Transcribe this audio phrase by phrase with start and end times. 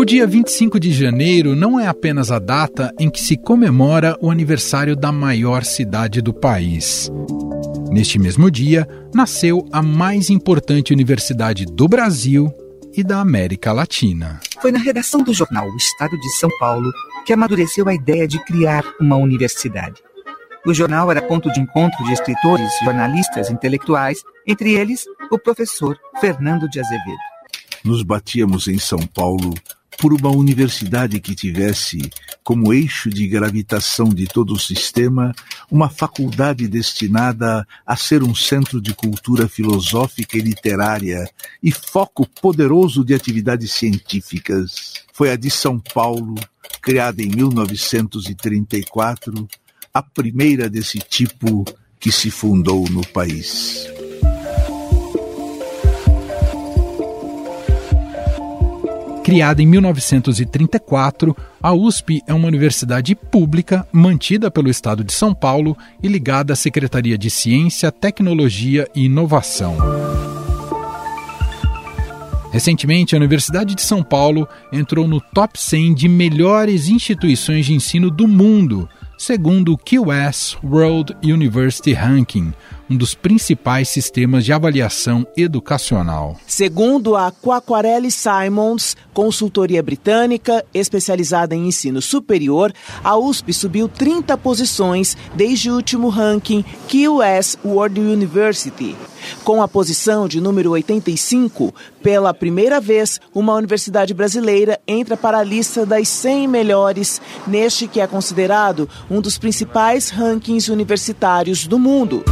[0.00, 4.30] O dia 25 de janeiro não é apenas a data em que se comemora o
[4.30, 7.12] aniversário da maior cidade do país.
[7.90, 12.50] Neste mesmo dia, nasceu a mais importante universidade do Brasil
[12.96, 14.40] e da América Latina.
[14.62, 16.90] Foi na redação do jornal O Estado de São Paulo
[17.26, 20.00] que amadureceu a ideia de criar uma universidade.
[20.64, 26.66] O jornal era ponto de encontro de escritores, jornalistas, intelectuais, entre eles o professor Fernando
[26.70, 27.18] de Azevedo.
[27.84, 29.52] Nos batíamos em São Paulo
[30.00, 32.10] por uma universidade que tivesse
[32.42, 35.34] como eixo de gravitação de todo o sistema
[35.70, 41.30] uma faculdade destinada a ser um centro de cultura filosófica e literária
[41.62, 44.94] e foco poderoso de atividades científicas.
[45.12, 46.36] Foi a de São Paulo,
[46.80, 49.46] criada em 1934,
[49.92, 51.62] a primeira desse tipo
[51.98, 53.99] que se fundou no país.
[59.22, 65.76] Criada em 1934, a USP é uma universidade pública mantida pelo Estado de São Paulo
[66.02, 69.76] e ligada à Secretaria de Ciência, Tecnologia e Inovação.
[72.50, 78.10] Recentemente, a Universidade de São Paulo entrou no top 100 de melhores instituições de ensino
[78.10, 82.52] do mundo, segundo o QS World University Ranking,
[82.90, 86.36] um dos principais sistemas de avaliação educacional.
[86.44, 92.72] Segundo a Quaquarelli Simons, consultoria britânica especializada em ensino superior,
[93.04, 98.96] a USP subiu 30 posições desde o último ranking QS World University.
[99.44, 105.44] Com a posição de número 85, pela primeira vez, uma universidade brasileira entra para a
[105.44, 112.24] lista das 100 melhores, neste que é considerado um dos principais rankings universitários do mundo.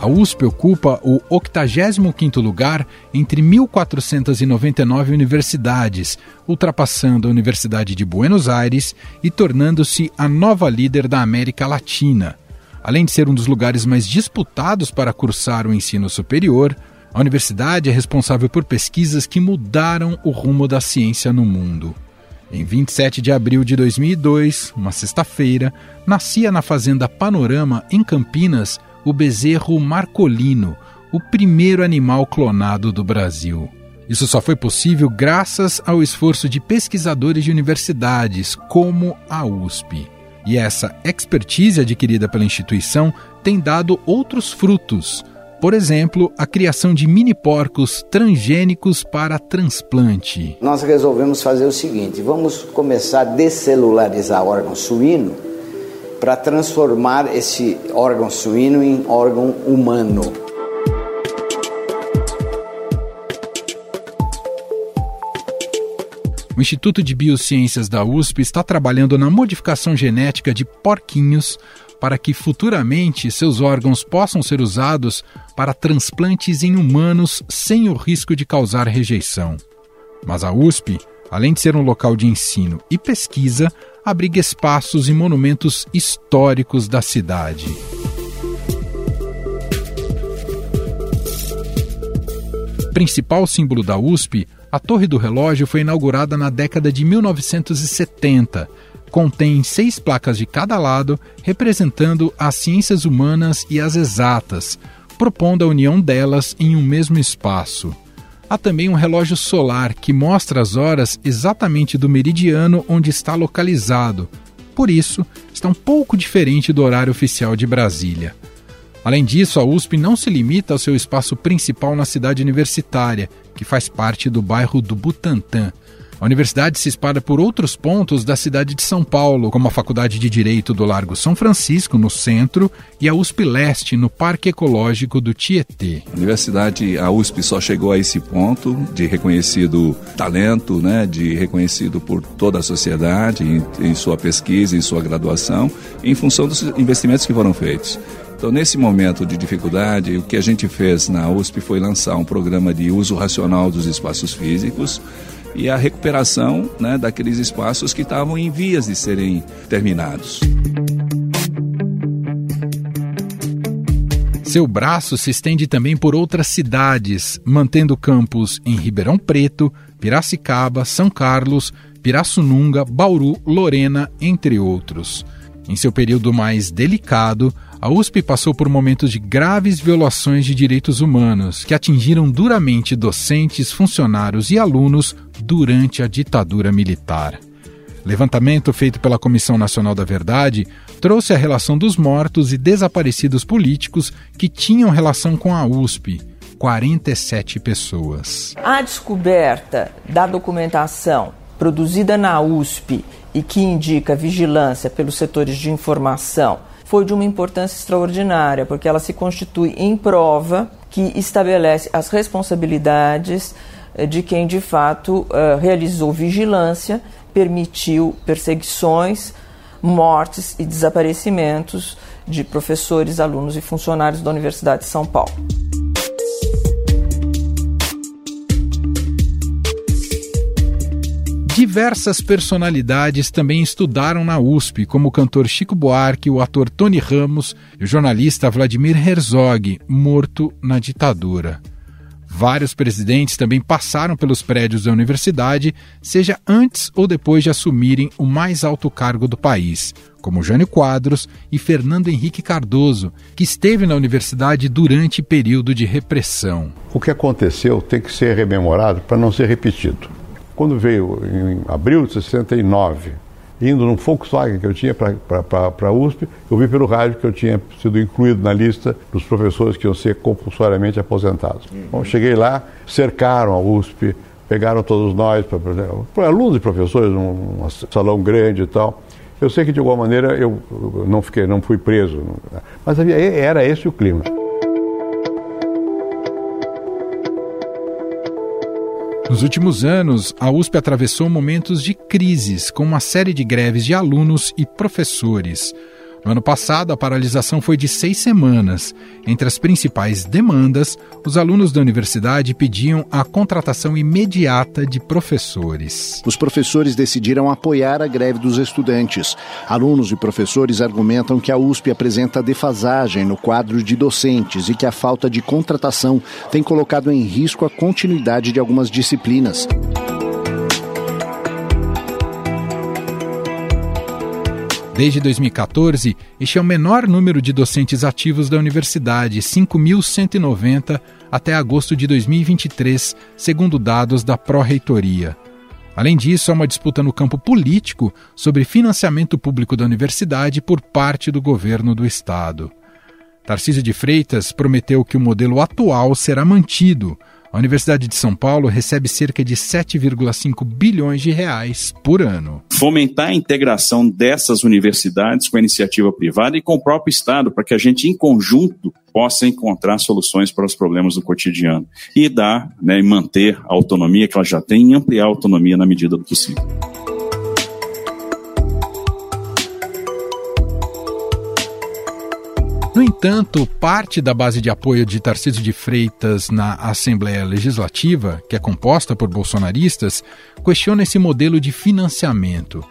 [0.00, 8.96] A USP ocupa o 85º lugar entre 1.499 universidades, ultrapassando a Universidade de Buenos Aires
[9.22, 12.38] e tornando-se a nova líder da América Latina.
[12.82, 16.74] Além de ser um dos lugares mais disputados para cursar o ensino superior,
[17.12, 21.94] a universidade é responsável por pesquisas que mudaram o rumo da ciência no mundo.
[22.50, 25.74] Em 27 de abril de 2002, uma sexta-feira,
[26.06, 30.76] nascia na Fazenda Panorama, em Campinas, o bezerro marcolino,
[31.12, 33.68] o primeiro animal clonado do Brasil.
[34.08, 40.08] Isso só foi possível graças ao esforço de pesquisadores de universidades, como a USP.
[40.46, 43.12] E essa expertise adquirida pela instituição
[43.42, 45.24] tem dado outros frutos.
[45.60, 50.56] Por exemplo, a criação de mini porcos transgênicos para transplante.
[50.60, 55.49] Nós resolvemos fazer o seguinte: vamos começar a descelularizar órgão suíno
[56.20, 60.32] para transformar esse órgão suíno em órgão humano.
[66.56, 71.58] O Instituto de Biociências da USP está trabalhando na modificação genética de porquinhos
[71.98, 75.24] para que futuramente seus órgãos possam ser usados
[75.56, 79.56] para transplantes em humanos sem o risco de causar rejeição.
[80.26, 80.98] Mas a USP,
[81.30, 83.72] além de ser um local de ensino e pesquisa,
[84.04, 87.66] abriga espaços e monumentos históricos da cidade.
[92.92, 98.68] Principal símbolo da USP, a Torre do Relógio foi inaugurada na década de 1970.
[99.10, 104.78] Contém seis placas de cada lado, representando as ciências humanas e as exatas,
[105.18, 107.94] propondo a união delas em um mesmo espaço.
[108.50, 114.28] Há também um relógio solar que mostra as horas exatamente do meridiano onde está localizado.
[114.74, 115.24] Por isso,
[115.54, 118.34] está um pouco diferente do horário oficial de Brasília.
[119.04, 123.64] Além disso, a USP não se limita ao seu espaço principal na cidade universitária, que
[123.64, 125.72] faz parte do bairro do Butantã,
[126.20, 130.18] a universidade se espalha por outros pontos da cidade de São Paulo, como a Faculdade
[130.18, 132.70] de Direito do Largo São Francisco, no centro,
[133.00, 136.02] e a USP Leste, no Parque Ecológico do Tietê.
[136.12, 141.98] A universidade, a USP só chegou a esse ponto de reconhecido talento, né, de reconhecido
[142.02, 145.70] por toda a sociedade em, em sua pesquisa, em sua graduação,
[146.04, 147.98] em função dos investimentos que foram feitos.
[148.36, 152.24] Então, nesse momento de dificuldade, o que a gente fez na USP foi lançar um
[152.24, 155.00] programa de uso racional dos espaços físicos,
[155.54, 160.40] e a recuperação né, daqueles espaços que estavam em vias de serem terminados.
[164.50, 171.08] Seu braço se estende também por outras cidades, mantendo campos em Ribeirão Preto, Piracicaba, São
[171.08, 171.72] Carlos,
[172.02, 175.24] Pirassununga, Bauru, Lorena, entre outros.
[175.68, 181.00] Em seu período mais delicado, a USP passou por momentos de graves violações de direitos
[181.00, 187.38] humanos que atingiram duramente docentes, funcionários e alunos durante a ditadura militar.
[188.04, 190.66] Levantamento feito pela Comissão Nacional da Verdade
[191.00, 196.20] trouxe a relação dos mortos e desaparecidos políticos que tinham relação com a USP.
[196.58, 198.54] 47 pessoas.
[198.62, 206.58] A descoberta da documentação produzida na USP e que indica vigilância pelos setores de informação
[206.84, 213.54] foi de uma importância extraordinária, porque ela se constitui em prova que estabelece as responsabilidades
[214.06, 217.00] de quem de fato uh, realizou vigilância,
[217.32, 219.32] permitiu perseguições,
[219.82, 225.32] mortes e desaparecimentos de professores, alunos e funcionários da Universidade de São Paulo.
[231.60, 237.54] Diversas personalidades também estudaram na USP, como o cantor Chico Buarque, o ator Tony Ramos
[237.78, 241.60] e o jornalista Vladimir Herzog, morto na ditadura.
[242.32, 248.24] Vários presidentes também passaram pelos prédios da universidade, seja antes ou depois de assumirem o
[248.24, 249.92] mais alto cargo do país,
[250.22, 256.72] como Jânio Quadros e Fernando Henrique Cardoso, que esteve na universidade durante período de repressão.
[256.94, 260.08] O que aconteceu tem que ser rememorado para não ser repetido.
[260.54, 263.10] Quando veio em abril de 69,
[263.60, 267.32] indo num Volkswagen que eu tinha para a USP, eu vi pelo rádio que eu
[267.32, 271.66] tinha sido incluído na lista dos professores que iam ser compulsoriamente aposentados.
[271.70, 271.84] Uhum.
[271.92, 274.14] Bom, cheguei lá, cercaram a USP,
[274.48, 275.44] pegaram todos nós,
[276.14, 279.02] para alunos e professores, num, um salão grande e tal.
[279.40, 280.60] Eu sei que de alguma maneira eu
[281.06, 282.22] não fiquei, não fui preso,
[282.84, 284.22] mas havia, era esse o clima.
[289.30, 293.94] Nos últimos anos, a USP atravessou momentos de crises, com uma série de greves de
[293.94, 295.72] alunos e professores.
[296.24, 298.94] No ano passado, a paralisação foi de seis semanas.
[299.26, 306.22] Entre as principais demandas, os alunos da universidade pediam a contratação imediata de professores.
[306.26, 309.36] Os professores decidiram apoiar a greve dos estudantes.
[309.66, 314.86] Alunos e professores argumentam que a USP apresenta defasagem no quadro de docentes e que
[314.86, 319.66] a falta de contratação tem colocado em risco a continuidade de algumas disciplinas.
[325.00, 331.00] Desde 2014, este é o menor número de docentes ativos da universidade, 5.190
[331.32, 335.34] até agosto de 2023, segundo dados da Pró-Reitoria.
[335.96, 341.30] Além disso, há uma disputa no campo político sobre financiamento público da universidade por parte
[341.30, 342.70] do governo do estado.
[343.46, 347.18] Tarcísio de Freitas prometeu que o modelo atual será mantido,
[347.52, 352.62] a Universidade de São Paulo recebe cerca de 7,5 bilhões de reais por ano.
[352.72, 357.64] Fomentar a integração dessas universidades com a iniciativa privada e com o próprio Estado, para
[357.64, 362.70] que a gente, em conjunto, possa encontrar soluções para os problemas do cotidiano e dar
[362.80, 366.16] né, e manter a autonomia que ela já tem e ampliar a autonomia na medida
[366.16, 366.64] do possível.
[372.92, 378.56] No entanto, parte da base de apoio de Tarcísio de Freitas na Assembleia Legislativa, que
[378.56, 380.24] é composta por bolsonaristas,
[380.64, 382.84] questiona esse modelo de financiamento.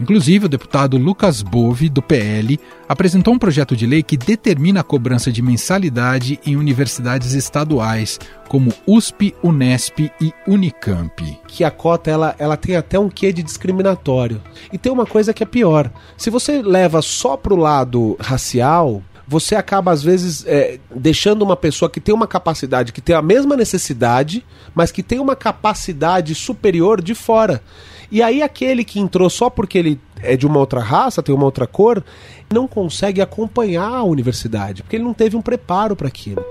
[0.00, 2.58] Inclusive, o deputado Lucas Bove, do PL,
[2.88, 8.74] apresentou um projeto de lei que determina a cobrança de mensalidade em universidades estaduais, como
[8.88, 11.38] USP, Unesp e Unicamp.
[11.46, 14.42] Que a cota ela, ela tem até um quê de discriminatório.
[14.72, 19.00] E tem uma coisa que é pior: se você leva só para o lado racial,
[19.26, 23.22] você acaba, às vezes, é, deixando uma pessoa que tem uma capacidade, que tem a
[23.22, 27.62] mesma necessidade, mas que tem uma capacidade superior de fora.
[28.10, 31.44] E aí, aquele que entrou só porque ele é de uma outra raça, tem uma
[31.44, 32.04] outra cor,
[32.52, 36.44] não consegue acompanhar a universidade, porque ele não teve um preparo para aquilo.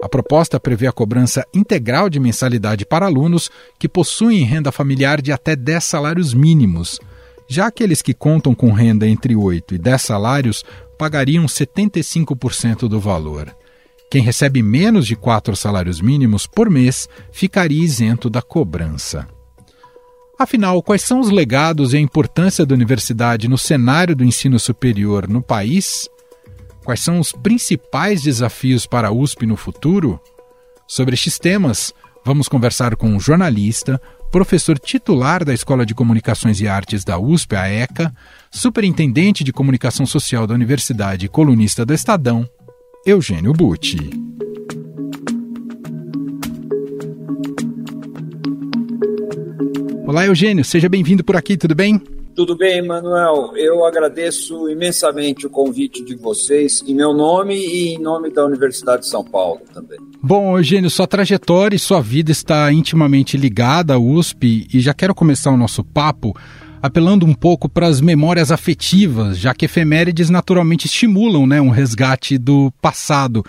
[0.00, 5.32] A proposta prevê a cobrança integral de mensalidade para alunos que possuem renda familiar de
[5.32, 7.00] até 10 salários mínimos.
[7.48, 10.64] Já aqueles que contam com renda entre 8 e 10 salários
[10.98, 13.56] pagariam 75% do valor.
[14.10, 19.26] Quem recebe menos de 4 salários mínimos por mês ficaria isento da cobrança.
[20.38, 25.26] Afinal, quais são os legados e a importância da universidade no cenário do ensino superior
[25.26, 26.08] no país?
[26.84, 30.20] Quais são os principais desafios para a USP no futuro?
[30.86, 31.92] Sobre estes temas,
[32.24, 37.56] vamos conversar com um jornalista, professor titular da Escola de Comunicações e Artes da USP,
[37.56, 38.14] a ECA,
[38.50, 42.48] superintendente de comunicação social da Universidade e colunista do Estadão,
[43.06, 44.10] Eugênio Butti.
[50.06, 52.00] Olá, Eugênio, seja bem-vindo por aqui, tudo bem?
[52.38, 53.56] Tudo bem, Manuel.
[53.56, 59.02] Eu agradeço imensamente o convite de vocês, em meu nome e em nome da Universidade
[59.02, 59.98] de São Paulo também.
[60.22, 65.16] Bom, Eugênio, sua trajetória e sua vida está intimamente ligada à USP e já quero
[65.16, 66.32] começar o nosso papo
[66.80, 72.38] apelando um pouco para as memórias afetivas, já que efemérides naturalmente estimulam né, um resgate
[72.38, 73.44] do passado.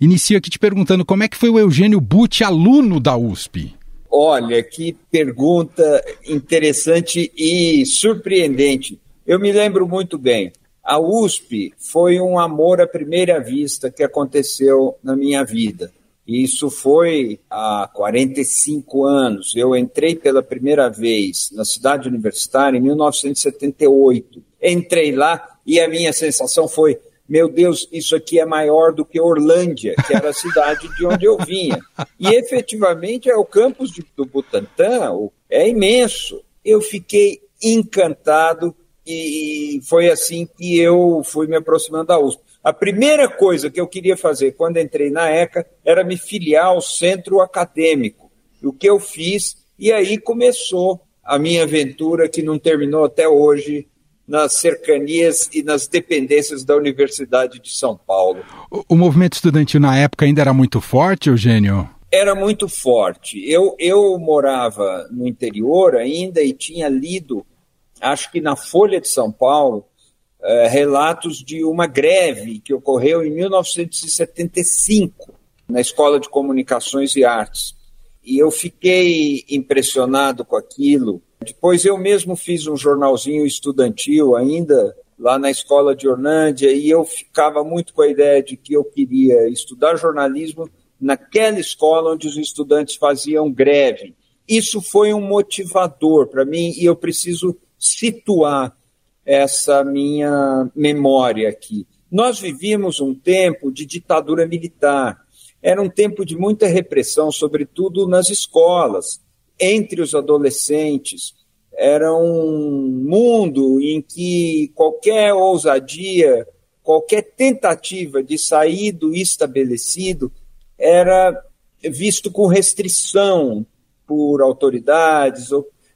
[0.00, 3.74] Inicio aqui te perguntando como é que foi o Eugênio Butti, aluno da USP?
[4.16, 8.96] Olha, que pergunta interessante e surpreendente.
[9.26, 10.52] Eu me lembro muito bem.
[10.84, 15.92] A USP foi um amor à primeira vista que aconteceu na minha vida.
[16.24, 19.52] Isso foi há 45 anos.
[19.56, 24.40] Eu entrei pela primeira vez na cidade universitária em 1978.
[24.62, 29.20] Entrei lá e a minha sensação foi: meu Deus, isso aqui é maior do que
[29.20, 31.80] Orlândia, que era a cidade de onde eu vinha.
[32.20, 35.10] E efetivamente é o campus de, do Butantã,
[35.48, 36.42] é imenso.
[36.62, 38.76] Eu fiquei encantado
[39.06, 42.42] e foi assim que eu fui me aproximando da USP.
[42.62, 46.80] A primeira coisa que eu queria fazer quando entrei na ECA era me filiar ao
[46.80, 48.30] centro acadêmico.
[48.62, 53.86] O que eu fiz, e aí começou a minha aventura que não terminou até hoje
[54.26, 58.42] nas cercanias e nas dependências da Universidade de São Paulo.
[58.70, 61.88] O, o movimento estudantil na época ainda era muito forte, Eugênio?
[62.10, 63.40] Era muito forte.
[63.50, 67.44] Eu, eu morava no interior ainda e tinha lido,
[68.00, 69.86] acho que na Folha de São Paulo,
[70.42, 75.34] eh, relatos de uma greve que ocorreu em 1975
[75.68, 77.74] na Escola de Comunicações e Artes.
[78.22, 85.38] E eu fiquei impressionado com aquilo depois eu mesmo fiz um jornalzinho estudantil ainda lá
[85.38, 89.48] na escola de Orlândia e eu ficava muito com a ideia de que eu queria
[89.48, 90.68] estudar jornalismo
[91.00, 94.14] naquela escola onde os estudantes faziam greve.
[94.48, 98.76] Isso foi um motivador para mim e eu preciso situar
[99.24, 101.86] essa minha memória aqui.
[102.10, 105.18] Nós vivíamos um tempo de ditadura militar.
[105.62, 109.23] Era um tempo de muita repressão, sobretudo nas escolas
[109.58, 111.34] entre os adolescentes.
[111.76, 116.46] Era um mundo em que qualquer ousadia,
[116.82, 120.30] qualquer tentativa de sair do estabelecido
[120.78, 121.42] era
[121.82, 123.66] visto com restrição
[124.06, 125.48] por autoridades.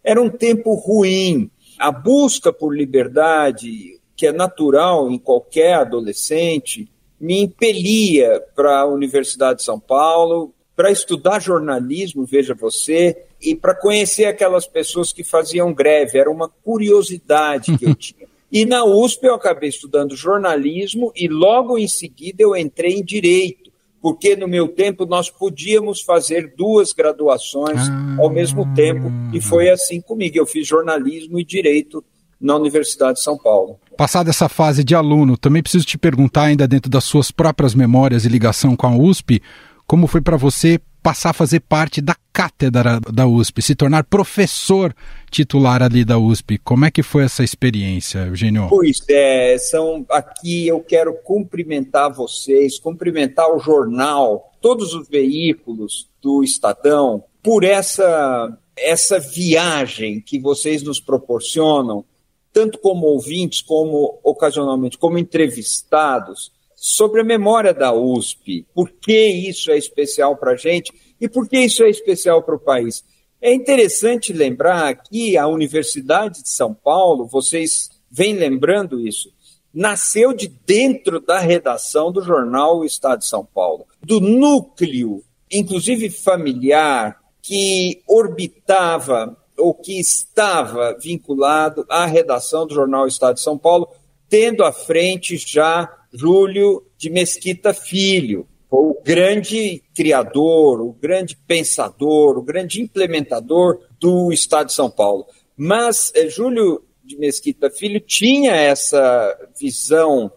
[0.02, 1.50] Era um tempo ruim.
[1.78, 9.58] A busca por liberdade, que é natural em qualquer adolescente, me impelia para a Universidade
[9.58, 15.72] de São Paulo, para estudar jornalismo, veja você, e para conhecer aquelas pessoas que faziam
[15.72, 16.18] greve.
[16.18, 18.26] Era uma curiosidade que eu tinha.
[18.50, 23.70] E na USP eu acabei estudando jornalismo e logo em seguida eu entrei em direito,
[24.00, 28.16] porque no meu tempo nós podíamos fazer duas graduações ah.
[28.18, 30.38] ao mesmo tempo e foi assim comigo.
[30.38, 32.02] Eu fiz jornalismo e direito
[32.40, 33.78] na Universidade de São Paulo.
[33.96, 38.24] Passada essa fase de aluno, também preciso te perguntar, ainda dentro das suas próprias memórias
[38.24, 39.42] e ligação com a USP,
[39.86, 44.94] como foi para você passar a fazer parte da cátedra da USP, se tornar professor
[45.30, 46.58] titular ali da USP.
[46.58, 48.66] Como é que foi essa experiência, Eugênio?
[48.68, 56.44] Pois é, são aqui eu quero cumprimentar vocês, cumprimentar o jornal, todos os veículos do
[56.44, 62.04] Estadão por essa essa viagem que vocês nos proporcionam,
[62.52, 68.64] tanto como ouvintes como ocasionalmente como entrevistados sobre a memória da USP.
[68.72, 72.54] Por que isso é especial para a gente e por que isso é especial para
[72.54, 73.04] o país?
[73.42, 79.32] É interessante lembrar que a Universidade de São Paulo, vocês vêm lembrando isso,
[79.74, 86.10] nasceu de dentro da redação do jornal o Estado de São Paulo, do núcleo, inclusive
[86.10, 93.88] familiar, que orbitava ou que estava vinculado à redação do jornal Estado de São Paulo,
[94.28, 102.42] tendo à frente já Júlio de Mesquita Filho, o grande criador, o grande pensador, o
[102.42, 105.26] grande implementador do Estado de São Paulo.
[105.56, 110.30] Mas é, Júlio de Mesquita Filho tinha essa visão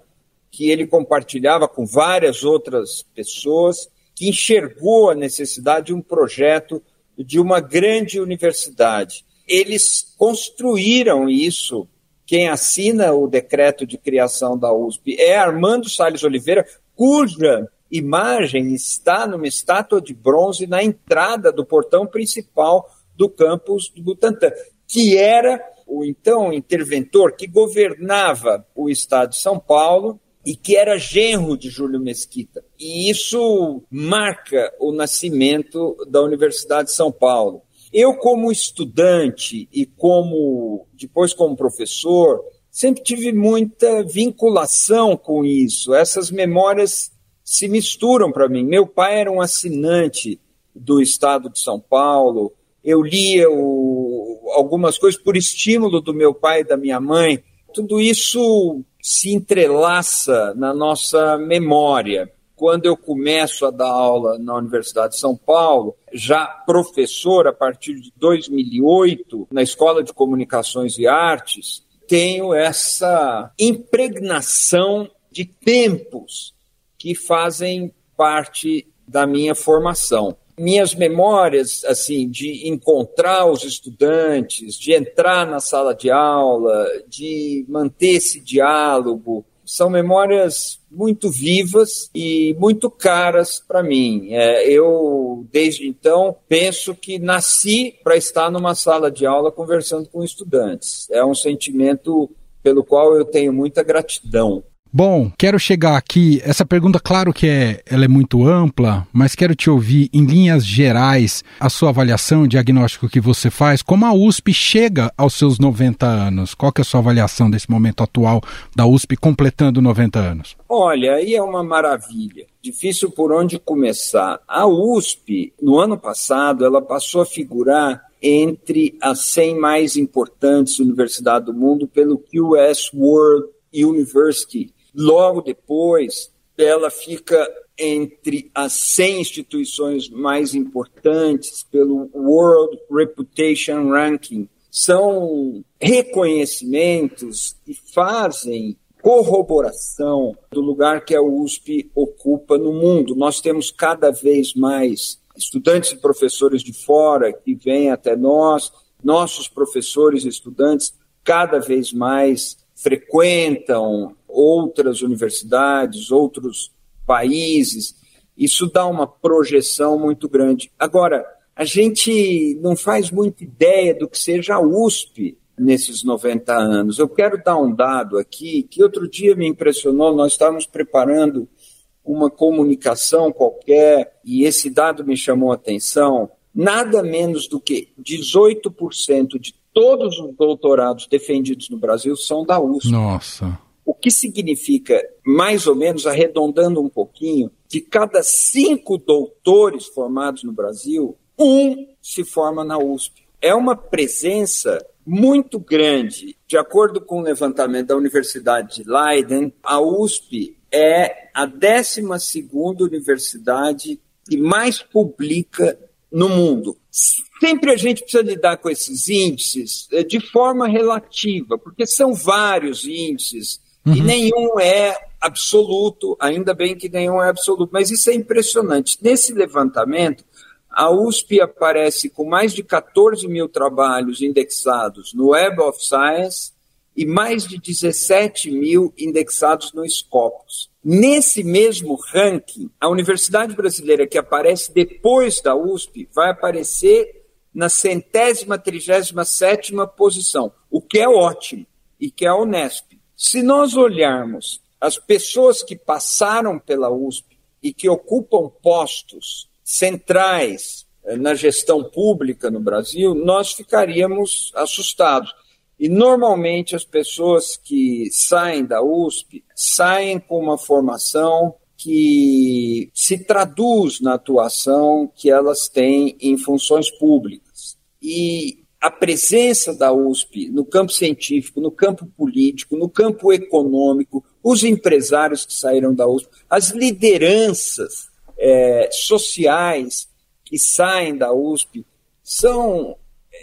[0.49, 6.81] que ele compartilhava com várias outras pessoas, que enxergou a necessidade de um projeto
[7.17, 9.25] de uma grande universidade.
[9.47, 11.87] Eles construíram isso
[12.31, 19.27] quem assina o decreto de criação da USP é Armando Salles Oliveira, cuja imagem está
[19.27, 24.49] numa estátua de bronze na entrada do portão principal do campus do Butantã,
[24.87, 30.97] que era o então interventor que governava o estado de São Paulo e que era
[30.97, 32.63] genro de Júlio Mesquita.
[32.79, 37.61] E isso marca o nascimento da Universidade de São Paulo.
[37.93, 45.93] Eu, como estudante e como depois como professor, sempre tive muita vinculação com isso.
[45.93, 47.11] Essas memórias
[47.43, 48.63] se misturam para mim.
[48.63, 50.39] Meu pai era um assinante
[50.73, 52.53] do Estado de São Paulo.
[52.81, 57.43] Eu lia o, algumas coisas por estímulo do meu pai e da minha mãe.
[57.73, 62.31] Tudo isso se entrelaça na nossa memória.
[62.61, 67.99] Quando eu começo a dar aula na Universidade de São Paulo, já professor a partir
[67.99, 76.53] de 2008 na Escola de Comunicações e Artes, tenho essa impregnação de tempos
[76.99, 80.37] que fazem parte da minha formação.
[80.55, 88.17] Minhas memórias, assim, de encontrar os estudantes, de entrar na sala de aula, de manter
[88.17, 94.27] esse diálogo, são memórias muito vivas e muito caras para mim.
[94.33, 100.25] É, eu, desde então, penso que nasci para estar numa sala de aula conversando com
[100.25, 101.09] estudantes.
[101.09, 102.29] É um sentimento
[102.61, 104.61] pelo qual eu tenho muita gratidão.
[104.93, 106.41] Bom, quero chegar aqui.
[106.43, 110.65] Essa pergunta, claro que é, ela é muito ampla, mas quero te ouvir em linhas
[110.65, 115.59] gerais a sua avaliação, o diagnóstico que você faz, como a USP chega aos seus
[115.59, 116.53] 90 anos.
[116.53, 118.41] Qual que é a sua avaliação desse momento atual
[118.75, 120.57] da USP completando 90 anos?
[120.67, 122.45] Olha, aí é uma maravilha.
[122.61, 124.41] Difícil por onde começar.
[124.45, 131.45] A USP, no ano passado, ela passou a figurar entre as 100 mais importantes universidades
[131.45, 140.53] do mundo pelo QS World University Logo depois, ela fica entre as 100 instituições mais
[140.53, 144.47] importantes pelo World Reputation Ranking.
[144.69, 153.15] São reconhecimentos que fazem corroboração do lugar que a USP ocupa no mundo.
[153.15, 158.71] Nós temos cada vez mais estudantes e professores de fora que vêm até nós,
[159.03, 160.93] nossos professores e estudantes
[161.23, 166.71] cada vez mais frequentam outras universidades, outros
[167.05, 167.95] países.
[168.37, 170.71] Isso dá uma projeção muito grande.
[170.79, 176.97] Agora, a gente não faz muita ideia do que seja a USP nesses 90 anos.
[176.97, 180.15] Eu quero dar um dado aqui que outro dia me impressionou.
[180.15, 181.47] Nós estávamos preparando
[182.03, 186.31] uma comunicação qualquer e esse dado me chamou a atenção.
[186.53, 192.91] Nada menos do que 18% de todos os doutorados defendidos no Brasil são da USP.
[192.91, 193.57] Nossa.
[193.85, 200.51] O que significa, mais ou menos, arredondando um pouquinho, que cada cinco doutores formados no
[200.51, 203.23] Brasil, um se forma na USP.
[203.41, 206.37] É uma presença muito grande.
[206.47, 212.01] De acordo com o levantamento da Universidade de Leiden, a USP é a 12
[212.79, 215.77] universidade que mais publica
[216.11, 216.77] no mundo.
[216.91, 222.85] Sempre a gente precisa lidar com esses índices eh, de forma relativa, porque são vários
[222.85, 223.95] índices Uhum.
[223.95, 228.97] E nenhum é absoluto, ainda bem que nenhum é absoluto, mas isso é impressionante.
[229.01, 230.23] Nesse levantamento,
[230.69, 236.53] a USP aparece com mais de 14 mil trabalhos indexados no Web of Science
[236.95, 240.69] e mais de 17 mil indexados no Scopus.
[240.83, 247.21] Nesse mesmo ranking, a Universidade Brasileira, que aparece depois da USP, vai aparecer
[247.53, 251.65] na centésima, trigésima sétima posição, o que é ótimo
[251.99, 252.90] e que é Unesp.
[253.23, 261.15] Se nós olharmos as pessoas que passaram pela USP e que ocupam postos centrais eh,
[261.17, 265.31] na gestão pública no Brasil, nós ficaríamos assustados.
[265.79, 274.01] E normalmente as pessoas que saem da USP saem com uma formação que se traduz
[274.01, 277.77] na atuação que elas têm em funções públicas.
[278.01, 284.63] E a presença da USP no campo científico, no campo político, no campo econômico, os
[284.63, 290.09] empresários que saíram da USP, as lideranças é, sociais
[290.43, 291.85] que saem da USP,
[292.23, 292.97] são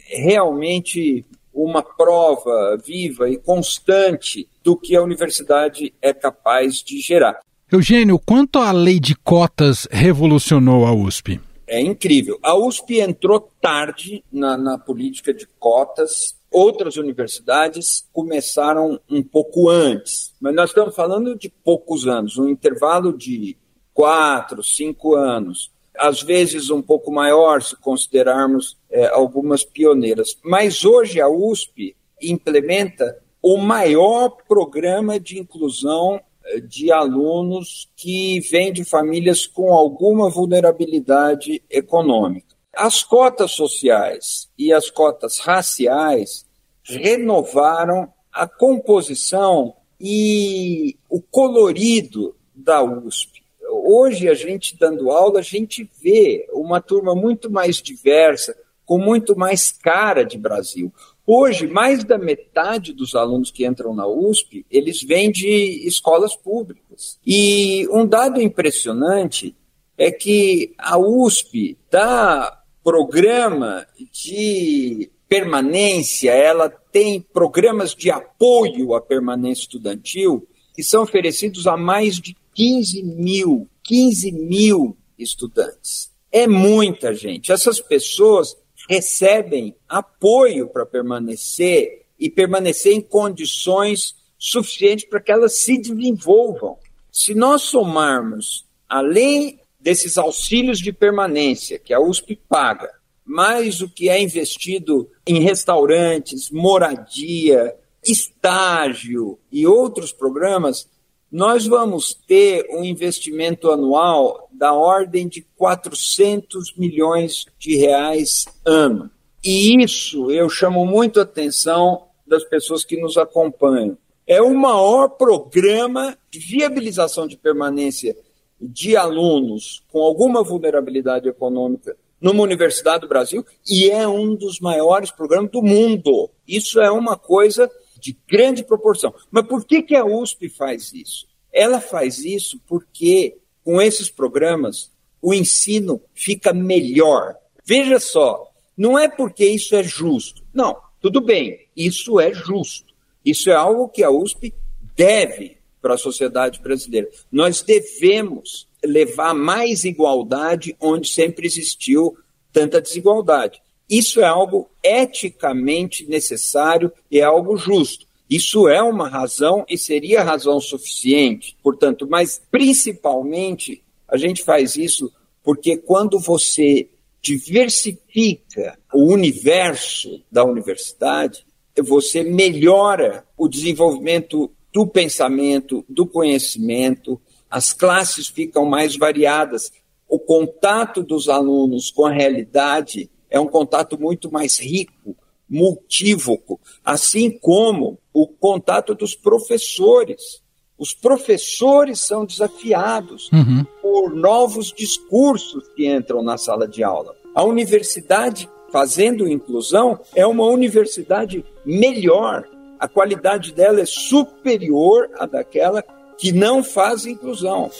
[0.08, 1.24] realmente
[1.54, 7.40] uma prova viva e constante do que a universidade é capaz de gerar.
[7.70, 11.40] Eugênio, quanto a lei de cotas revolucionou a USP?
[11.68, 12.38] É incrível.
[12.42, 16.36] A USP entrou tarde na, na política de cotas.
[16.50, 23.12] Outras universidades começaram um pouco antes, mas nós estamos falando de poucos anos, um intervalo
[23.12, 23.54] de
[23.92, 30.38] quatro, cinco anos, às vezes um pouco maior se considerarmos é, algumas pioneiras.
[30.42, 36.20] Mas hoje a USP implementa o maior programa de inclusão
[36.68, 42.56] de alunos que vêm de famílias com alguma vulnerabilidade econômica.
[42.74, 46.46] as cotas sociais e as cotas raciais
[46.84, 53.42] renovaram a composição e o colorido da USP.
[53.70, 59.36] Hoje, a gente dando aula, a gente vê uma turma muito mais diversa, com muito
[59.36, 60.92] mais cara de Brasil.
[61.30, 67.18] Hoje, mais da metade dos alunos que entram na USP, eles vêm de escolas públicas.
[67.26, 69.54] E um dado impressionante
[69.98, 79.64] é que a USP dá programa de permanência, ela tem programas de apoio à permanência
[79.64, 86.10] estudantil que são oferecidos a mais de 15 mil, 15 mil estudantes.
[86.32, 87.52] É muita gente.
[87.52, 88.56] Essas pessoas
[88.88, 96.78] recebem apoio para permanecer e permanecer em condições suficientes para que elas se desenvolvam.
[97.12, 102.90] Se nós somarmos, além desses auxílios de permanência que a USP paga,
[103.24, 110.88] mais o que é investido em restaurantes, moradia, estágio e outros programas,
[111.30, 119.10] nós vamos ter um investimento anual da ordem de 400 milhões de reais ano.
[119.44, 123.96] E isso eu chamo muito a atenção das pessoas que nos acompanham.
[124.26, 128.16] É o maior programa de viabilização de permanência
[128.60, 135.10] de alunos com alguma vulnerabilidade econômica numa universidade do Brasil e é um dos maiores
[135.10, 136.30] programas do mundo.
[136.46, 139.14] Isso é uma coisa de grande proporção.
[139.30, 141.26] Mas por que, que a USP faz isso?
[141.52, 143.38] Ela faz isso porque,
[143.68, 147.36] com esses programas, o ensino fica melhor.
[147.66, 150.42] Veja só, não é porque isso é justo.
[150.54, 152.94] Não, tudo bem, isso é justo.
[153.22, 154.54] Isso é algo que a USP
[154.96, 157.10] deve para a sociedade brasileira.
[157.30, 162.16] Nós devemos levar mais igualdade onde sempre existiu
[162.50, 163.60] tanta desigualdade.
[163.86, 168.06] Isso é algo eticamente necessário e é algo justo.
[168.28, 175.12] Isso é uma razão e seria razão suficiente, portanto, mas principalmente a gente faz isso
[175.42, 176.90] porque quando você
[177.22, 181.46] diversifica o universo da universidade,
[181.82, 189.72] você melhora o desenvolvimento do pensamento, do conhecimento, as classes ficam mais variadas,
[190.08, 195.16] o contato dos alunos com a realidade é um contato muito mais rico,
[195.48, 200.42] multívoco, assim como o contato dos professores.
[200.76, 203.64] Os professores são desafiados uhum.
[203.80, 207.14] por novos discursos que entram na sala de aula.
[207.32, 212.44] A universidade, fazendo inclusão, é uma universidade melhor.
[212.76, 215.84] A qualidade dela é superior à daquela
[216.16, 217.70] que não faz inclusão.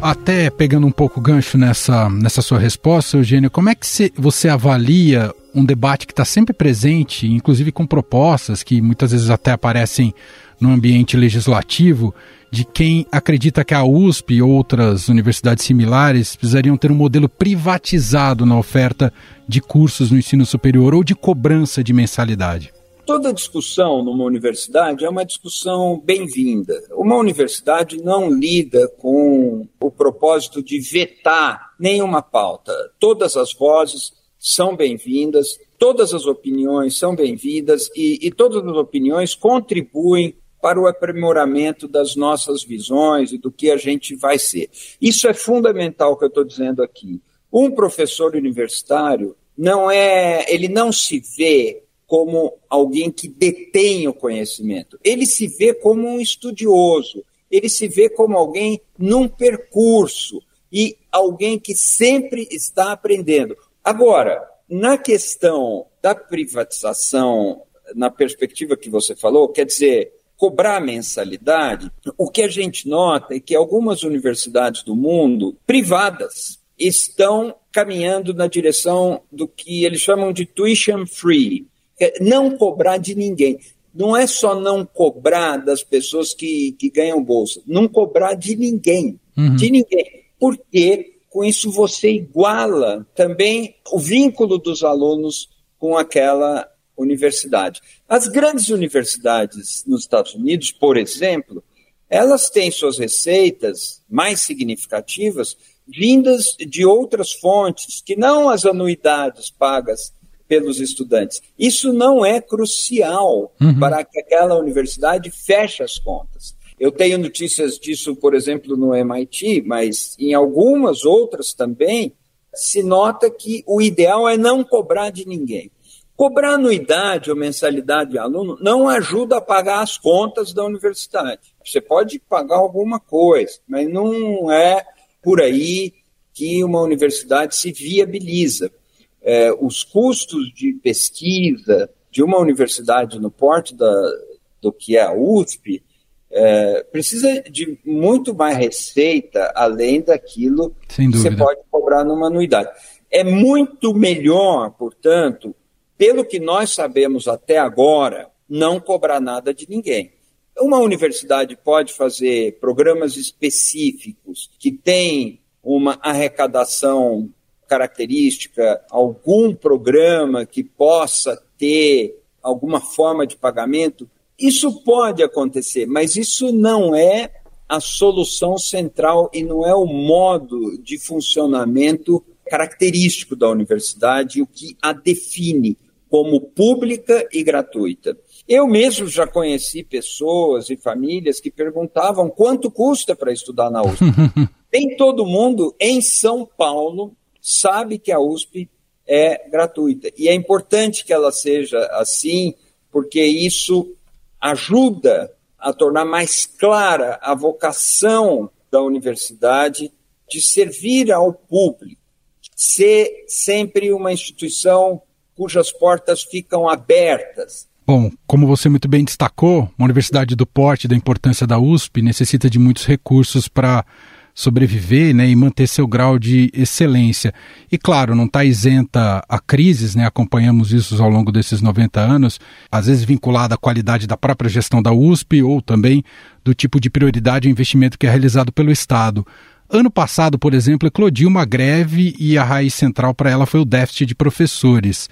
[0.00, 5.34] Até pegando um pouco gancho nessa, nessa sua resposta, Eugênio, como é que você avalia
[5.54, 10.14] um debate que está sempre presente, inclusive com propostas que muitas vezes até aparecem
[10.60, 12.14] no ambiente legislativo,
[12.50, 18.44] de quem acredita que a USP e outras universidades similares precisariam ter um modelo privatizado
[18.44, 19.12] na oferta
[19.46, 22.72] de cursos no ensino superior ou de cobrança de mensalidade?
[23.08, 26.74] toda discussão numa universidade é uma discussão bem-vinda.
[26.90, 32.70] Uma universidade não lida com o propósito de vetar nenhuma pauta.
[33.00, 39.34] Todas as vozes são bem-vindas, todas as opiniões são bem-vindas e, e todas as opiniões
[39.34, 44.70] contribuem para o aprimoramento das nossas visões e do que a gente vai ser.
[45.00, 47.20] Isso é fundamental que eu estou dizendo aqui.
[47.52, 54.98] Um professor universitário não é, ele não se vê como alguém que detém o conhecimento.
[55.04, 61.58] Ele se vê como um estudioso, ele se vê como alguém num percurso e alguém
[61.58, 63.56] que sempre está aprendendo.
[63.88, 67.62] Agora, na questão da privatização,
[67.94, 73.40] na perspectiva que você falou, quer dizer, cobrar mensalidade, o que a gente nota é
[73.40, 80.44] que algumas universidades do mundo, privadas, estão caminhando na direção do que eles chamam de
[80.44, 81.66] tuition free,
[81.98, 83.58] é, não cobrar de ninguém.
[83.94, 89.18] Não é só não cobrar das pessoas que, que ganham bolsa, não cobrar de ninguém.
[89.34, 89.56] Uhum.
[89.56, 90.24] De ninguém.
[90.38, 97.80] Porque com isso você iguala também o vínculo dos alunos com aquela universidade.
[98.08, 101.62] As grandes universidades nos Estados Unidos, por exemplo,
[102.10, 110.12] elas têm suas receitas mais significativas vindas de outras fontes, que não as anuidades pagas
[110.46, 111.40] pelos estudantes.
[111.58, 113.78] Isso não é crucial uhum.
[113.78, 116.56] para que aquela universidade feche as contas.
[116.78, 122.12] Eu tenho notícias disso, por exemplo, no MIT, mas em algumas outras também
[122.54, 125.70] se nota que o ideal é não cobrar de ninguém.
[126.16, 131.54] Cobrar anuidade ou mensalidade de aluno não ajuda a pagar as contas da universidade.
[131.64, 134.84] Você pode pagar alguma coisa, mas não é
[135.22, 135.94] por aí
[136.34, 138.70] que uma universidade se viabiliza.
[139.22, 143.92] É, os custos de pesquisa de uma universidade no porte da,
[144.60, 145.82] do que é a USP
[146.30, 152.70] é, precisa de muito mais receita além daquilo que você pode cobrar numa anuidade.
[153.10, 155.54] É muito melhor, portanto,
[155.96, 160.12] pelo que nós sabemos até agora, não cobrar nada de ninguém.
[160.58, 167.30] Uma universidade pode fazer programas específicos que têm uma arrecadação
[167.66, 174.08] característica, algum programa que possa ter alguma forma de pagamento,
[174.38, 177.30] isso pode acontecer, mas isso não é
[177.68, 184.76] a solução central e não é o modo de funcionamento característico da universidade, o que
[184.80, 185.76] a define
[186.08, 188.16] como pública e gratuita.
[188.48, 194.04] Eu mesmo já conheci pessoas e famílias que perguntavam quanto custa para estudar na USP.
[194.72, 198.70] Nem todo mundo em São Paulo sabe que a USP
[199.06, 200.10] é gratuita.
[200.16, 202.54] E é importante que ela seja assim,
[202.90, 203.94] porque isso
[204.40, 209.92] ajuda a tornar mais clara a vocação da universidade
[210.28, 212.00] de servir ao público,
[212.54, 215.02] ser sempre uma instituição
[215.34, 217.68] cujas portas ficam abertas.
[217.86, 222.50] Bom, como você muito bem destacou, uma universidade do porte da importância da USP necessita
[222.50, 223.84] de muitos recursos para
[224.38, 227.34] sobreviver né, e manter seu grau de excelência.
[227.72, 232.38] E claro, não está isenta a crises, né, acompanhamos isso ao longo desses 90 anos,
[232.70, 236.04] às vezes vinculada à qualidade da própria gestão da USP ou também
[236.44, 239.26] do tipo de prioridade e investimento que é realizado pelo Estado.
[239.68, 243.64] Ano passado, por exemplo, eclodiu uma greve e a raiz central para ela foi o
[243.64, 245.10] déficit de professores.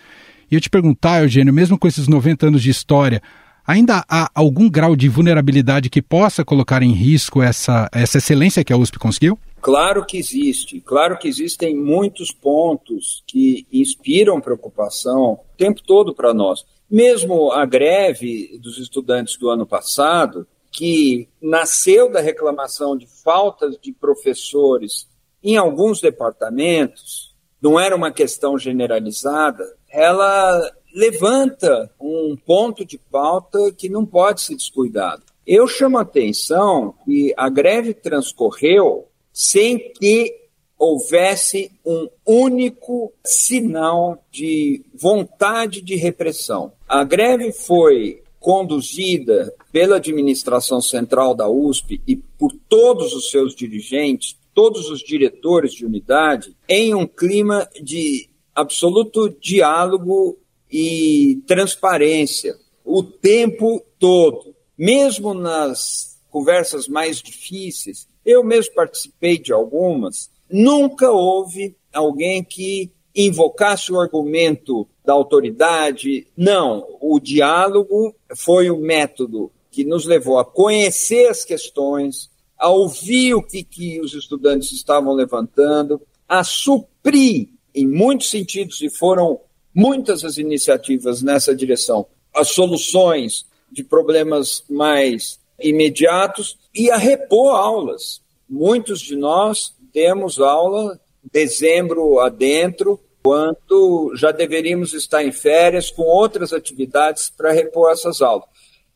[0.49, 3.21] E eu te perguntar, Eugênio, mesmo com esses 90 anos de história,
[3.67, 8.73] Ainda há algum grau de vulnerabilidade que possa colocar em risco essa, essa excelência que
[8.73, 9.39] a USP conseguiu?
[9.61, 16.33] Claro que existe, claro que existem muitos pontos que inspiram preocupação o tempo todo para
[16.33, 16.65] nós.
[16.89, 23.93] Mesmo a greve dos estudantes do ano passado, que nasceu da reclamação de faltas de
[23.93, 25.09] professores
[25.43, 33.87] em alguns departamentos, não era uma questão generalizada, ela levanta um ponto de pauta que
[33.87, 35.23] não pode ser descuidado.
[35.47, 40.35] Eu chamo a atenção que a greve transcorreu sem que
[40.79, 46.73] houvesse um único sinal de vontade de repressão.
[46.89, 54.35] A greve foi conduzida pela administração central da USP e por todos os seus dirigentes,
[54.55, 60.39] todos os diretores de unidade, em um clima de absoluto diálogo
[60.71, 68.07] e transparência o tempo todo, mesmo nas conversas mais difíceis.
[68.25, 70.31] Eu mesmo participei de algumas.
[70.51, 76.27] Nunca houve alguém que invocasse o argumento da autoridade.
[76.37, 83.35] Não, o diálogo foi o método que nos levou a conhecer as questões, a ouvir
[83.35, 89.41] o que, que os estudantes estavam levantando, a suprir, em muitos sentidos, e foram
[89.77, 98.23] muitas as iniciativas nessa direção, as soluções de problemas mais imediatos e a repor aulas.
[98.49, 100.99] Muitos de nós temos aula
[101.31, 108.49] dezembro adentro, quanto já deveríamos estar em férias com outras atividades para repor essas aulas.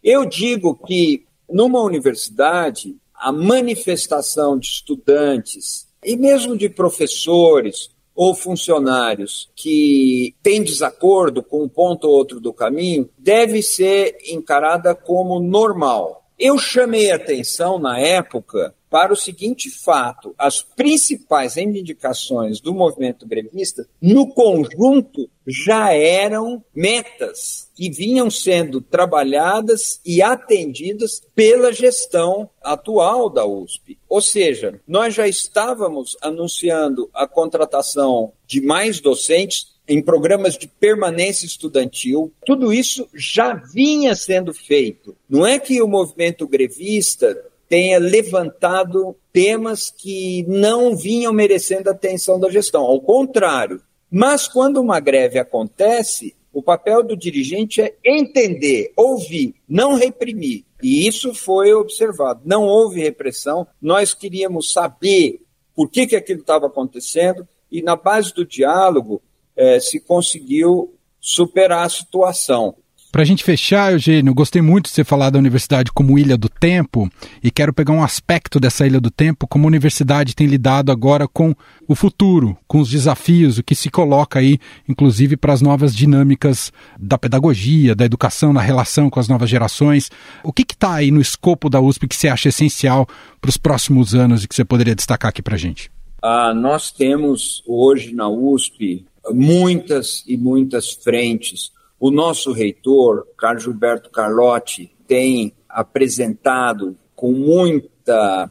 [0.02, 7.90] Eu digo que numa universidade, a manifestação de estudantes e mesmo de professores
[8.22, 14.94] ou funcionários que têm desacordo com um ponto ou outro do caminho deve ser encarada
[14.94, 16.30] como normal.
[16.38, 23.88] Eu chamei atenção na época para o seguinte fato: as principais reivindicações do movimento grevista,
[24.02, 33.46] no conjunto, já eram metas que vinham sendo trabalhadas e atendidas pela gestão atual da
[33.46, 33.96] USP.
[34.08, 41.46] Ou seja, nós já estávamos anunciando a contratação de mais docentes em programas de permanência
[41.46, 42.32] estudantil.
[42.46, 45.16] Tudo isso já vinha sendo feito.
[45.28, 52.38] Não é que o movimento grevista tenha levantado temas que não vinham merecendo a atenção
[52.38, 53.80] da gestão, ao contrário.
[54.10, 60.64] Mas quando uma greve acontece, O papel do dirigente é entender, ouvir, não reprimir.
[60.82, 62.40] E isso foi observado.
[62.44, 63.66] Não houve repressão.
[63.80, 65.40] Nós queríamos saber
[65.74, 69.22] por que, que aquilo estava acontecendo e, na base do diálogo,
[69.56, 72.74] eh, se conseguiu superar a situação.
[73.10, 76.48] Para a gente fechar, Eugênio, gostei muito de você falar da universidade como ilha do
[76.48, 77.10] tempo
[77.42, 81.26] e quero pegar um aspecto dessa ilha do tempo, como a universidade tem lidado agora
[81.26, 81.52] com
[81.88, 86.72] o futuro, com os desafios, o que se coloca aí, inclusive para as novas dinâmicas
[87.00, 90.08] da pedagogia, da educação, na relação com as novas gerações.
[90.44, 93.08] O que está aí no escopo da USP que você acha essencial
[93.40, 95.90] para os próximos anos e que você poderia destacar aqui para a gente?
[96.22, 104.08] Ah, nós temos hoje na USP muitas e muitas frentes o nosso reitor, Carlos Gilberto
[104.08, 108.50] Carlotti, tem apresentado com muita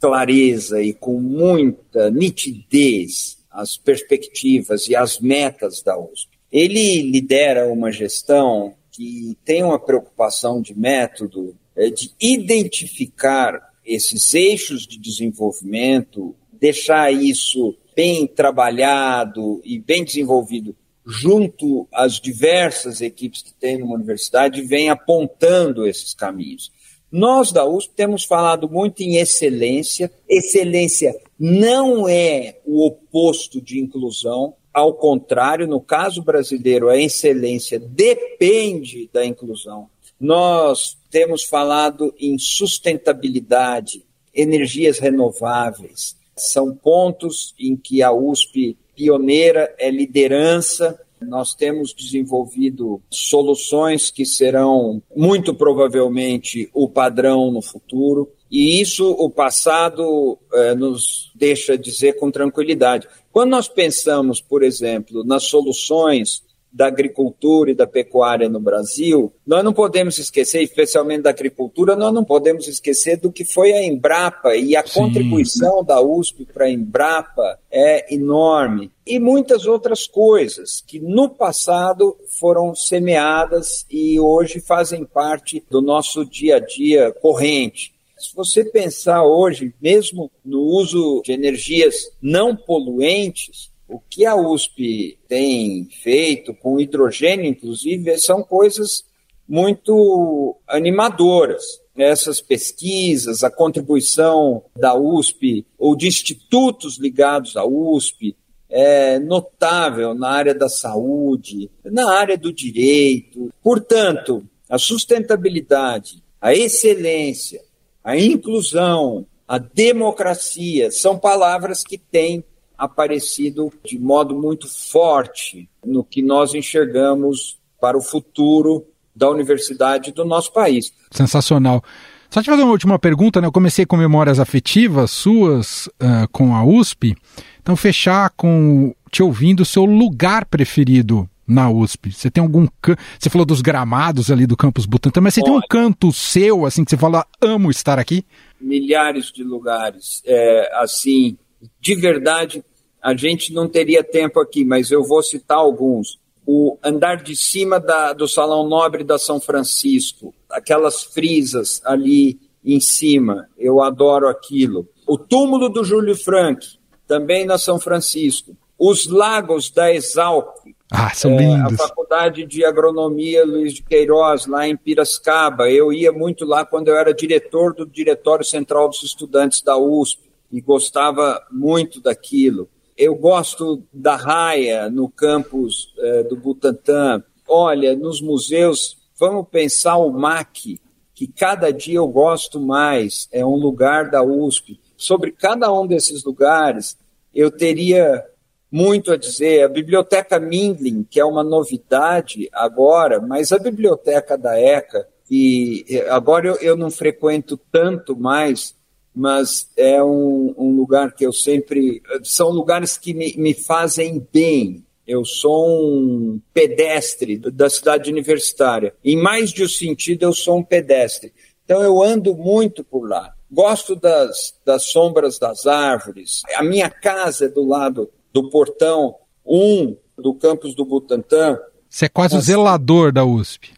[0.00, 6.30] clareza e com muita nitidez as perspectivas e as metas da USP.
[6.50, 14.86] Ele lidera uma gestão que tem uma preocupação de método é, de identificar esses eixos
[14.86, 20.74] de desenvolvimento, deixar isso bem trabalhado e bem desenvolvido
[21.06, 26.72] junto às diversas equipes que tem numa universidade, vem apontando esses caminhos.
[27.10, 30.10] Nós da USP temos falado muito em excelência.
[30.28, 39.08] Excelência não é o oposto de inclusão, ao contrário, no caso brasileiro, a excelência depende
[39.10, 39.88] da inclusão.
[40.20, 46.14] Nós temos falado em sustentabilidade, energias renováveis.
[46.36, 50.98] São pontos em que a USP pioneira, é liderança.
[51.20, 58.30] Nós temos desenvolvido soluções que serão muito provavelmente o padrão no futuro.
[58.50, 63.08] E isso o passado eh, nos deixa dizer com tranquilidade.
[63.32, 66.42] Quando nós pensamos, por exemplo, nas soluções
[66.76, 72.12] da agricultura e da pecuária no Brasil, nós não podemos esquecer, especialmente da agricultura, nós
[72.12, 75.00] não podemos esquecer do que foi a Embrapa e a Sim.
[75.00, 78.92] contribuição da USP para a Embrapa é enorme.
[79.06, 86.26] E muitas outras coisas que no passado foram semeadas e hoje fazem parte do nosso
[86.26, 87.94] dia a dia corrente.
[88.18, 95.18] Se você pensar hoje, mesmo no uso de energias não poluentes, o que a USP
[95.28, 99.04] tem feito com hidrogênio, inclusive, são coisas
[99.48, 101.80] muito animadoras.
[101.96, 108.36] Essas pesquisas, a contribuição da USP ou de institutos ligados à USP
[108.68, 113.50] é notável na área da saúde, na área do direito.
[113.62, 117.62] Portanto, a sustentabilidade, a excelência,
[118.02, 122.44] a inclusão, a democracia são palavras que têm
[122.76, 130.24] aparecido de modo muito forte no que nós enxergamos para o futuro da universidade do
[130.24, 130.92] nosso país.
[131.10, 131.82] Sensacional.
[132.28, 133.46] Só te fazer uma última pergunta, né?
[133.46, 137.16] Eu comecei com memórias afetivas suas uh, com a USP.
[137.62, 142.12] Então, fechar com te ouvindo o seu lugar preferido na USP?
[142.12, 142.96] Você tem algum can...
[143.18, 146.66] Você falou dos gramados ali do campus Butantã, mas você Olha, tem um canto seu,
[146.66, 148.24] assim, que você fala, amo estar aqui?
[148.60, 150.22] Milhares de lugares.
[150.26, 151.38] É, assim,
[151.80, 152.64] de verdade,
[153.02, 156.18] a gente não teria tempo aqui, mas eu vou citar alguns.
[156.46, 162.80] O andar de cima da, do Salão Nobre da São Francisco, aquelas frisas ali em
[162.80, 164.88] cima, eu adoro aquilo.
[165.06, 166.66] O túmulo do Júlio Frank,
[167.06, 168.56] também na São Francisco.
[168.78, 170.48] Os lagos da Exalc,
[170.92, 171.80] ah, são é, lindos.
[171.80, 175.70] A Faculdade de Agronomia Luiz de Queiroz, lá em Piracicaba.
[175.70, 180.25] Eu ia muito lá quando eu era diretor do Diretório Central dos Estudantes da USP
[180.50, 182.68] e gostava muito daquilo.
[182.96, 187.22] Eu gosto da raia no campus é, do Butantã.
[187.46, 190.80] Olha, nos museus, vamos pensar o MAC,
[191.14, 194.80] que cada dia eu gosto mais, é um lugar da USP.
[194.96, 196.96] Sobre cada um desses lugares,
[197.34, 198.24] eu teria
[198.70, 199.64] muito a dizer.
[199.64, 206.48] A Biblioteca Mindlin, que é uma novidade agora, mas a Biblioteca da ECA, e agora
[206.48, 208.75] eu, eu não frequento tanto mais,
[209.16, 212.02] mas é um, um, lugar que eu sempre.
[212.22, 214.84] São lugares que me, me fazem bem.
[215.06, 218.94] Eu sou um pedestre da cidade universitária.
[219.02, 221.32] Em mais de um sentido, eu sou um pedestre.
[221.64, 223.32] Então, eu ando muito por lá.
[223.50, 226.42] Gosto das, das sombras das árvores.
[226.54, 231.58] A minha casa é do lado do portão 1 do campus do Butantã.
[231.96, 233.72] Você é quase o zelador da USP.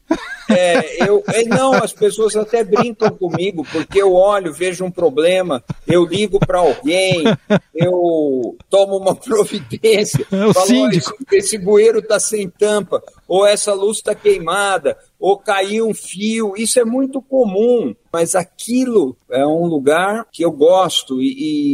[0.51, 5.63] É, eu, é, não, as pessoas até brincam comigo, porque eu olho, vejo um problema,
[5.87, 7.23] eu ligo para alguém,
[7.73, 11.15] eu tomo uma providência, é o falo, síndico.
[11.29, 13.01] Esse, esse bueiro está sem tampa.
[13.29, 16.55] ou essa luz está queimada, ou caiu um fio.
[16.57, 21.29] Isso é muito comum, mas aquilo é um lugar que eu gosto e,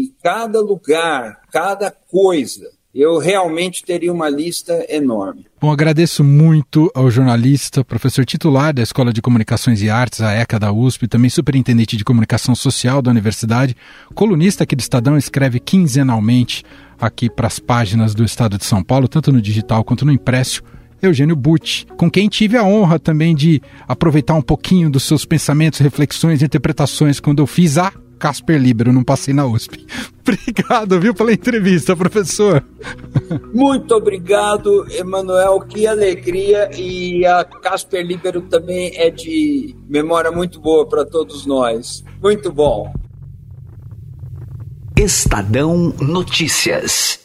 [0.09, 5.47] e cada lugar, cada coisa eu realmente teria uma lista enorme.
[5.61, 10.59] Bom, agradeço muito ao jornalista, professor titular da Escola de Comunicações e Artes, a ECA
[10.59, 13.77] da USP, também superintendente de comunicação social da universidade,
[14.15, 16.63] colunista aqui do Estadão, escreve quinzenalmente
[17.01, 20.63] aqui para as páginas do Estado de São Paulo, tanto no digital quanto no impresso.
[21.03, 25.81] Eugênio Butti, com quem tive a honra também de aproveitar um pouquinho dos seus pensamentos,
[25.81, 27.93] reflexões e interpretações quando eu fiz a
[28.25, 29.87] Casper Libero, não passei na USP.
[30.27, 32.65] Obrigado, viu, pela entrevista, professor.
[33.53, 35.61] Muito obrigado, Emanuel.
[35.61, 36.71] Que alegria.
[36.75, 42.03] E a Casper Libero também é de memória muito boa para todos nós.
[42.23, 42.91] Muito bom.
[44.97, 47.24] Estadão Notícias.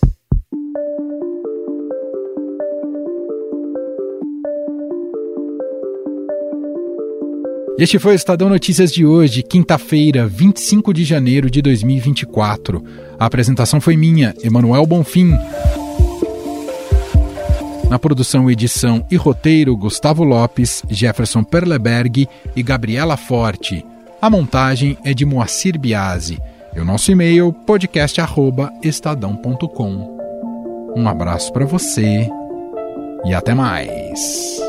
[7.79, 12.83] Este foi o Estadão Notícias de hoje, quinta-feira, 25 de janeiro de 2024.
[13.17, 15.31] A apresentação foi minha, Emanuel Bonfim.
[17.89, 23.85] Na produção, edição e roteiro, Gustavo Lopes, Jefferson Perleberg e Gabriela Forte.
[24.21, 26.37] A montagem é de Moacir Biasi.
[26.75, 30.19] E o nosso e-mail, podcast.estadão.com.
[30.97, 32.29] Um abraço para você
[33.23, 34.59] e até mais.